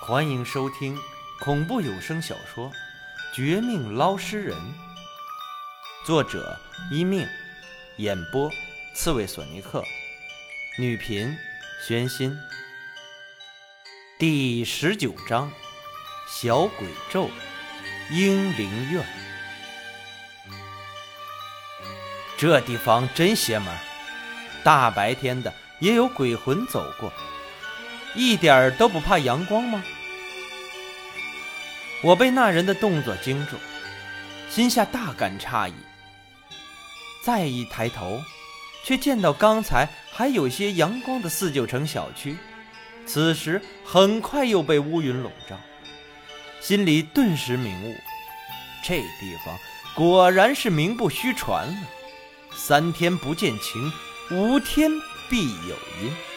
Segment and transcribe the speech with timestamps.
[0.00, 0.96] 欢迎收听
[1.38, 2.70] 恐怖有声小说
[3.34, 4.56] 《绝命捞尸人》，
[6.06, 6.58] 作者
[6.90, 7.26] 一命，
[7.96, 8.50] 演播
[8.94, 9.84] 刺猬索尼克，
[10.78, 11.36] 女频
[11.86, 12.34] 宣心。
[14.18, 15.52] 第十九章：
[16.26, 17.28] 小鬼咒，
[18.10, 19.04] 英灵院。
[22.38, 23.76] 这地方真邪门，
[24.64, 27.12] 大白天的也有鬼魂走过。
[28.14, 29.82] 一点儿都不怕阳光吗？
[32.02, 33.56] 我被那人的动作惊住，
[34.50, 35.74] 心下大感诧异。
[37.22, 38.22] 再一抬头，
[38.84, 42.36] 却见到刚才还有些阳光的四九城小区，
[43.04, 45.56] 此时很快又被乌云笼罩，
[46.60, 47.94] 心里顿时明悟：
[48.82, 49.58] 这地方
[49.94, 51.76] 果然是名不虚传了。
[52.54, 53.92] 三天不见晴，
[54.30, 54.90] 五天
[55.28, 56.27] 必有阴。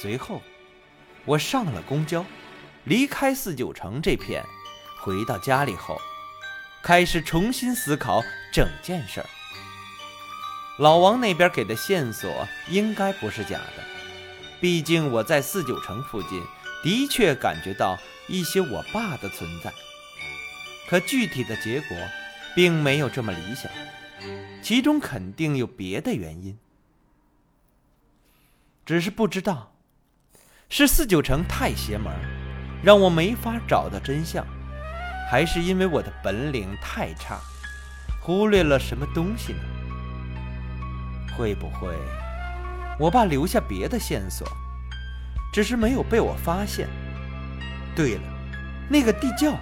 [0.00, 0.42] 随后，
[1.24, 2.24] 我上了公交，
[2.84, 4.44] 离开四九城这片，
[5.00, 5.98] 回到家里后，
[6.82, 8.22] 开始重新思考
[8.52, 9.26] 整件事儿。
[10.78, 13.84] 老王那边给的线索应该不是假的，
[14.60, 16.42] 毕竟我在四九城附近
[16.82, 17.96] 的确感觉到
[18.28, 19.72] 一些我爸的存在。
[20.88, 21.96] 可具体的结果，
[22.54, 23.70] 并没有这么理想，
[24.60, 26.58] 其中肯定有别的原因，
[28.84, 29.73] 只是不知道。
[30.68, 32.12] 是四九城太邪门，
[32.82, 34.44] 让我没法找到真相，
[35.30, 37.38] 还是因为我的本领太差，
[38.20, 39.60] 忽略了什么东西呢？
[41.36, 41.88] 会不会
[42.98, 44.46] 我爸留下别的线索，
[45.52, 46.88] 只是没有被我发现？
[47.94, 48.22] 对了，
[48.88, 49.56] 那个地窖，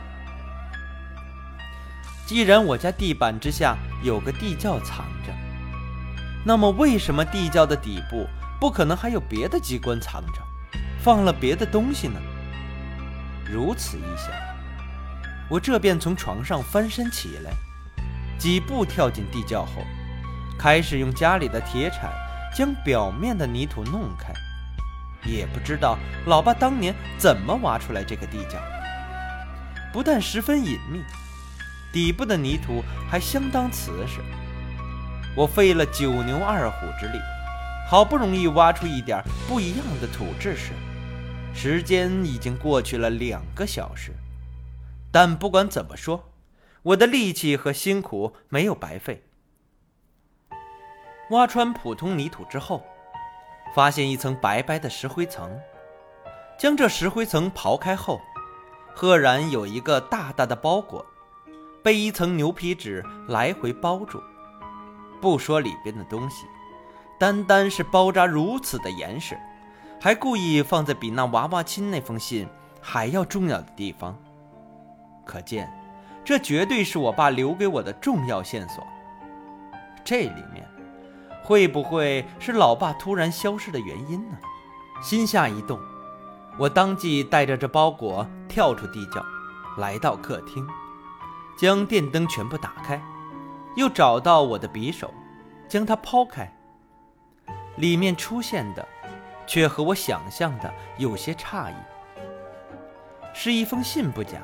[2.27, 5.33] 既然我家地板之下有个地窖藏着，
[6.45, 8.27] 那么为什么地窖的底部
[8.59, 10.41] 不可能还有别的机关藏着？
[11.03, 12.21] 放了别的东西呢。
[13.45, 14.31] 如此一想，
[15.51, 17.51] 我这便从床上翻身起来，
[18.39, 19.83] 几步跳进地窖后，
[20.59, 22.11] 开始用家里的铁铲
[22.57, 24.33] 将表面的泥土弄开。
[25.25, 28.59] 也不知道老爸当年怎么挖出来这个地窖，
[29.93, 31.03] 不但十分隐秘，
[31.93, 34.21] 底部的泥土还相当瓷实。
[35.37, 37.19] 我费了九牛二虎之力，
[37.89, 40.71] 好不容易挖出一点不一样的土质时。
[41.55, 44.13] 时间已经过去了两个小时，
[45.13, 46.33] 但不管怎么说，
[46.83, 49.23] 我的力气和辛苦没有白费。
[51.31, 52.85] 挖穿普通泥土之后，
[53.75, 55.57] 发现一层白白的石灰层。
[56.59, 58.21] 将这石灰层刨开后，
[58.95, 61.05] 赫然有一个大大的包裹，
[61.83, 64.21] 被一层牛皮纸来回包住。
[65.21, 66.47] 不说里边的东西，
[67.19, 69.39] 单单是包扎如此的严实。
[70.05, 72.49] 还故意放在比那娃娃亲那封信
[72.81, 74.19] 还要重要的地方，
[75.25, 75.73] 可见
[76.25, 78.85] 这绝对是我爸留给我的重要线索。
[80.03, 80.69] 这里面
[81.45, 84.37] 会不会是老爸突然消失的原因呢？
[85.01, 85.79] 心下一动，
[86.59, 89.25] 我当即带着这包裹跳出地窖，
[89.79, 90.67] 来到客厅，
[91.57, 93.01] 将电灯全部打开，
[93.77, 95.15] 又找到我的匕首，
[95.69, 96.53] 将它抛开，
[97.77, 98.85] 里面出现的。
[99.47, 101.75] 却和我想象的有些差异。
[103.35, 104.39] 是一封信不假，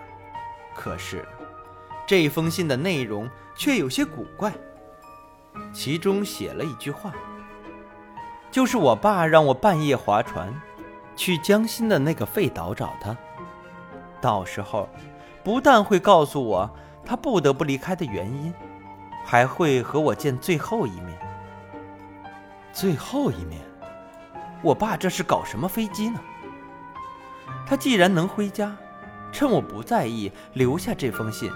[0.75, 1.27] 可是
[2.07, 4.53] 这封信的内容却有些古怪。
[5.73, 7.13] 其中写了一句话，
[8.51, 10.55] 就是我爸让我半夜划船
[11.17, 13.17] 去江心的那个废岛找他，
[14.21, 14.89] 到时候
[15.45, 16.71] 不但会告诉我
[17.05, 18.55] 他不得不离开的原因，
[19.25, 21.19] 还会和我见最后一面。
[22.73, 23.68] 最后一面。
[24.63, 26.21] 我爸这是搞什么飞机呢？
[27.67, 28.77] 他既然能回家，
[29.33, 31.51] 趁我不在意留下这封信，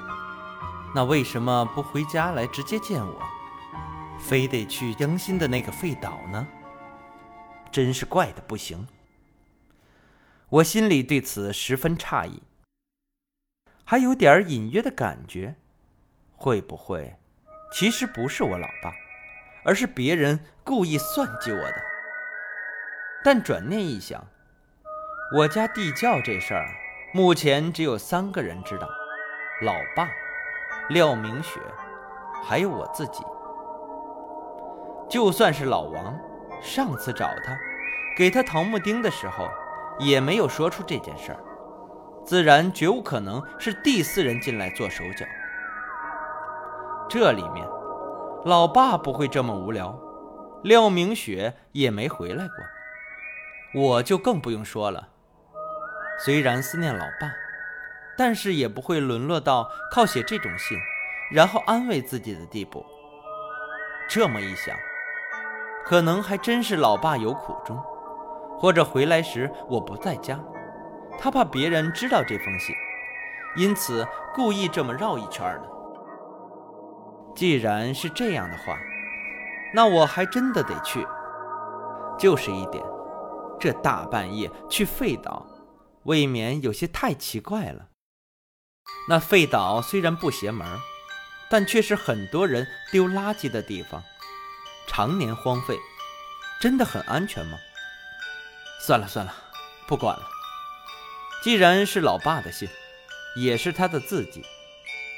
[0.94, 3.22] 那为什么不回家来直接见我，
[4.18, 6.46] 非得去江心的那个废岛呢？
[7.70, 8.86] 真是怪的不行。
[10.48, 12.42] 我心里对此十分诧异，
[13.84, 15.56] 还有点隐约的感觉，
[16.36, 17.16] 会不会
[17.72, 18.92] 其实不是我老爸，
[19.64, 21.91] 而是别人故意算计我的？
[23.24, 24.24] 但转念一想，
[25.36, 26.66] 我家地窖这事儿，
[27.12, 28.88] 目前只有三个人知道：
[29.64, 30.08] 老爸、
[30.88, 31.60] 廖明雪，
[32.42, 33.22] 还有我自己。
[35.08, 36.18] 就算是老王，
[36.60, 37.56] 上次找他，
[38.16, 39.48] 给他桃木钉的时候，
[40.00, 41.38] 也没有说出这件事儿，
[42.24, 45.24] 自然绝无可能是第四人进来做手脚。
[47.08, 47.64] 这里面，
[48.44, 49.96] 老爸不会这么无聊，
[50.64, 52.56] 廖明雪也没回来过。
[53.74, 55.08] 我就更不用说了，
[56.24, 57.32] 虽然思念老爸，
[58.16, 60.78] 但是也不会沦落到靠写这种信，
[61.32, 62.84] 然后安慰自己的地步。
[64.08, 64.76] 这么一想，
[65.86, 67.82] 可能还真是老爸有苦衷，
[68.58, 70.38] 或者回来时我不在家，
[71.18, 72.74] 他怕别人知道这封信，
[73.56, 75.68] 因此故意这么绕一圈的。
[77.34, 78.76] 既然是这样的话，
[79.72, 81.06] 那我还真的得去。
[82.18, 82.84] 就是一点，
[83.62, 85.46] 这大半夜去废岛，
[86.02, 87.90] 未免有些太奇怪了。
[89.08, 90.66] 那废岛虽然不邪门，
[91.48, 94.02] 但却是很多人丢垃圾的地方，
[94.88, 95.78] 常年荒废，
[96.60, 97.56] 真的很安全吗？
[98.84, 99.32] 算了算了，
[99.86, 100.26] 不管了。
[101.44, 102.68] 既然是老爸的信，
[103.36, 104.42] 也是他的字迹，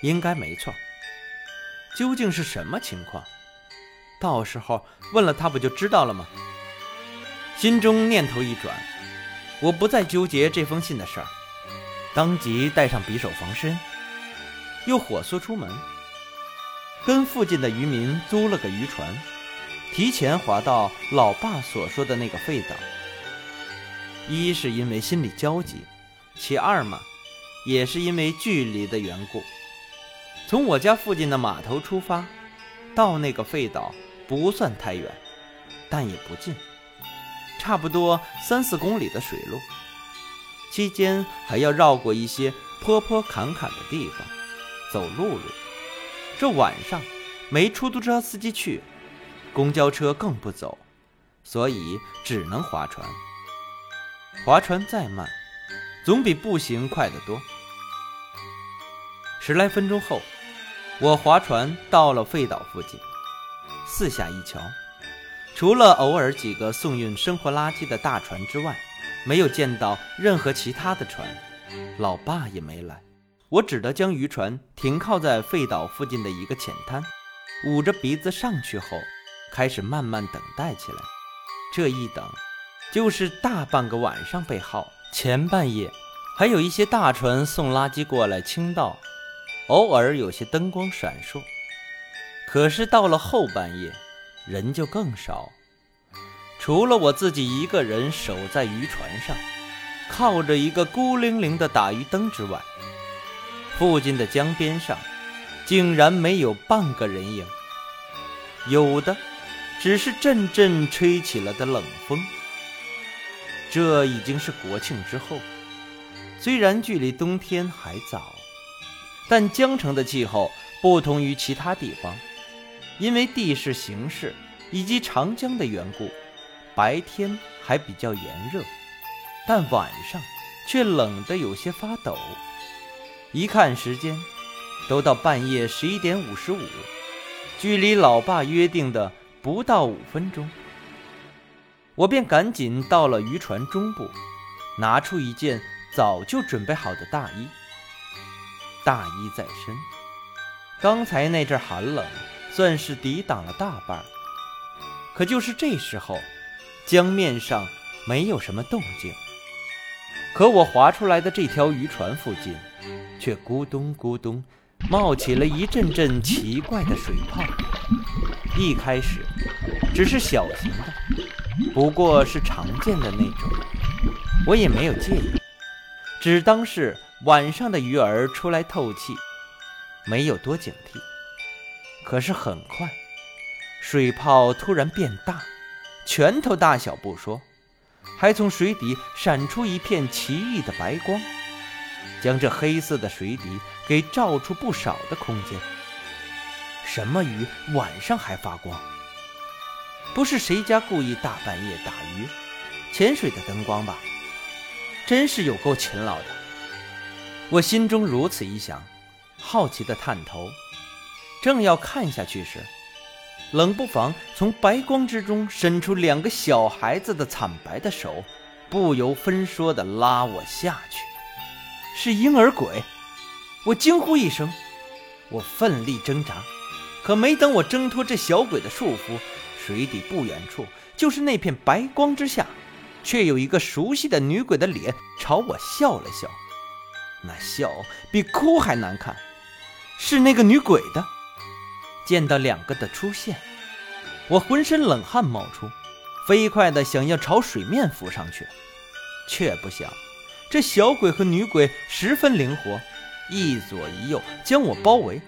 [0.03, 0.71] 应该没错。
[1.97, 3.25] 究竟是什么情况？
[4.21, 6.27] 到时候问了他不就知道了吗？
[7.57, 8.77] 心中念头一转，
[9.61, 11.27] 我不再纠结这封信的事儿，
[12.15, 13.79] 当即带上匕首防身，
[14.87, 15.71] 又火速出门，
[17.07, 19.17] 跟附近的渔民租了个渔船，
[19.95, 22.77] 提前划到老爸所说的那个废岛。
[24.29, 25.77] 一是因为心里焦急，
[26.35, 27.01] 其二嘛，
[27.67, 29.43] 也是因为距离的缘故。
[30.47, 32.27] 从我家附近的码头出发，
[32.95, 33.95] 到那个废岛
[34.27, 35.11] 不算太远，
[35.89, 36.55] 但也不近，
[37.65, 39.59] 差不多三四公里的水路。
[40.71, 42.53] 期间还要绕过一些
[42.83, 44.19] 坡坡坎坎的地方，
[44.93, 45.41] 走陆路。
[46.39, 47.01] 这晚上
[47.49, 48.83] 没出租车司机去，
[49.55, 50.77] 公交车更不走，
[51.43, 53.09] 所以只能划船。
[54.45, 55.27] 划船再慢，
[56.05, 57.41] 总比步行快得多。
[59.41, 60.21] 十来分钟后。
[61.01, 63.01] 我划船到了废岛附近，
[63.85, 64.61] 四下一瞧，
[65.55, 68.77] 除了偶尔几个送运生活垃圾的大船之外，
[69.25, 71.27] 没有见到任何其他的船。
[71.99, 73.01] 老爸也没来，
[73.49, 77.03] 我只得将渔船停靠在废岛附近的一个浅滩，
[77.69, 78.99] 捂着鼻子上去后，
[79.53, 80.99] 开始慢慢等待起来。
[81.73, 82.25] 这一等，
[82.93, 84.93] 就是大半个晚上被耗。
[85.13, 85.89] 前半夜，
[86.37, 88.99] 还有一些大船送垃圾过来倾倒。
[89.69, 91.41] 偶尔有些灯光闪烁，
[92.49, 93.93] 可是到了后半夜，
[94.47, 95.51] 人就更少。
[96.59, 99.37] 除了我自己一个人守在渔船上，
[100.09, 102.61] 靠着一个孤零零的打鱼灯之外，
[103.79, 104.97] 附近的江边上
[105.67, 107.47] 竟然没有半个人影。
[108.69, 109.17] 有的，
[109.81, 112.19] 只是阵阵吹起了的冷风。
[113.71, 115.39] 这已经是国庆之后，
[116.39, 118.35] 虽然距离冬天还早。
[119.27, 120.51] 但江城的气候
[120.83, 122.15] 不同于其他地方，
[122.99, 124.35] 因为地势、形势
[124.71, 126.11] 以及长江的缘故，
[126.75, 128.63] 白天还比较炎热，
[129.47, 130.21] 但晚上
[130.69, 132.17] 却冷得有些发抖。
[133.33, 134.17] 一看时间，
[134.89, 136.61] 都到半夜十一点五十五，
[137.59, 139.11] 距离老爸约定的
[139.43, 140.49] 不到五分钟，
[141.97, 144.09] 我便赶紧到了渔船中部，
[144.79, 145.61] 拿出一件
[145.97, 147.49] 早就准备好的大衣。
[148.85, 149.77] 大衣在身，
[150.81, 152.05] 刚才那阵寒冷
[152.55, 154.01] 算是抵挡了大半。
[155.15, 156.19] 可就是这时候，
[156.87, 157.67] 江面上
[158.07, 159.13] 没有什么动静，
[160.35, 162.55] 可我划出来的这条渔船附近，
[163.19, 164.43] 却咕咚咕咚
[164.89, 167.43] 冒起了一阵阵奇怪的水泡。
[168.57, 169.27] 一开始
[169.93, 173.51] 只是小型的，不过是常见的那种，
[174.47, 175.33] 我也没有介意，
[176.21, 176.97] 只当是。
[177.25, 179.15] 晚上的鱼儿出来透气，
[180.05, 180.99] 没有多警惕。
[182.05, 182.89] 可是很快，
[183.81, 185.43] 水泡突然变大，
[186.07, 187.41] 拳头大小不说，
[188.19, 191.21] 还从水底闪出一片奇异的白光，
[192.23, 193.59] 将这黑色的水底
[193.89, 195.59] 给照出不少的空间。
[196.85, 198.79] 什么鱼晚上还发光？
[200.15, 202.29] 不是谁家故意大半夜打鱼、
[202.93, 203.97] 潜水的灯光吧？
[205.07, 206.27] 真是有够勤劳的。
[207.51, 208.83] 我心中如此一想，
[209.39, 210.49] 好奇的探头，
[211.45, 212.59] 正要看下去时，
[213.53, 218.25] 冷不防从白光之中伸出两个小孩子的惨白的手，
[218.71, 221.01] 不由分说的拉我下去。
[221.95, 222.83] 是婴儿鬼！
[223.67, 224.51] 我惊呼一声，
[225.29, 226.37] 我奋力挣扎，
[227.03, 229.19] 可没等我挣脱这小鬼的束缚，
[229.67, 230.65] 水底不远处，
[230.97, 232.47] 就是那片白光之下，
[233.03, 236.27] 却有一个熟悉的女鬼的脸朝我笑了笑。
[237.21, 237.71] 那笑
[238.11, 239.15] 比哭还难看，
[239.99, 241.05] 是那个女鬼的。
[242.05, 243.37] 见到两个的出现，
[244.29, 245.71] 我浑身冷汗冒出，
[246.27, 248.47] 飞快的想要朝水面浮上去，
[249.29, 249.93] 却不想
[250.51, 252.81] 这小鬼和女鬼十分灵活，
[253.31, 255.21] 一左一右将我包围，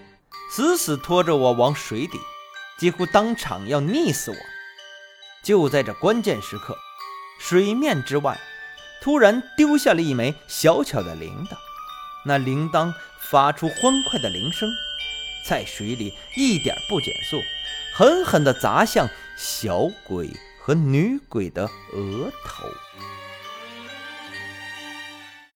[0.51, 2.19] 死死拖着我往水底，
[2.77, 4.37] 几乎当场要溺死我。
[5.43, 6.77] 就在这关键时刻，
[7.39, 8.39] 水面之外
[9.01, 11.57] 突然丢下了一枚小巧的铃铛，
[12.25, 14.69] 那铃铛发出欢快的铃声，
[15.47, 17.41] 在水里一点不减速，
[17.93, 21.63] 狠狠地砸向小鬼和女鬼的
[21.93, 22.65] 额头。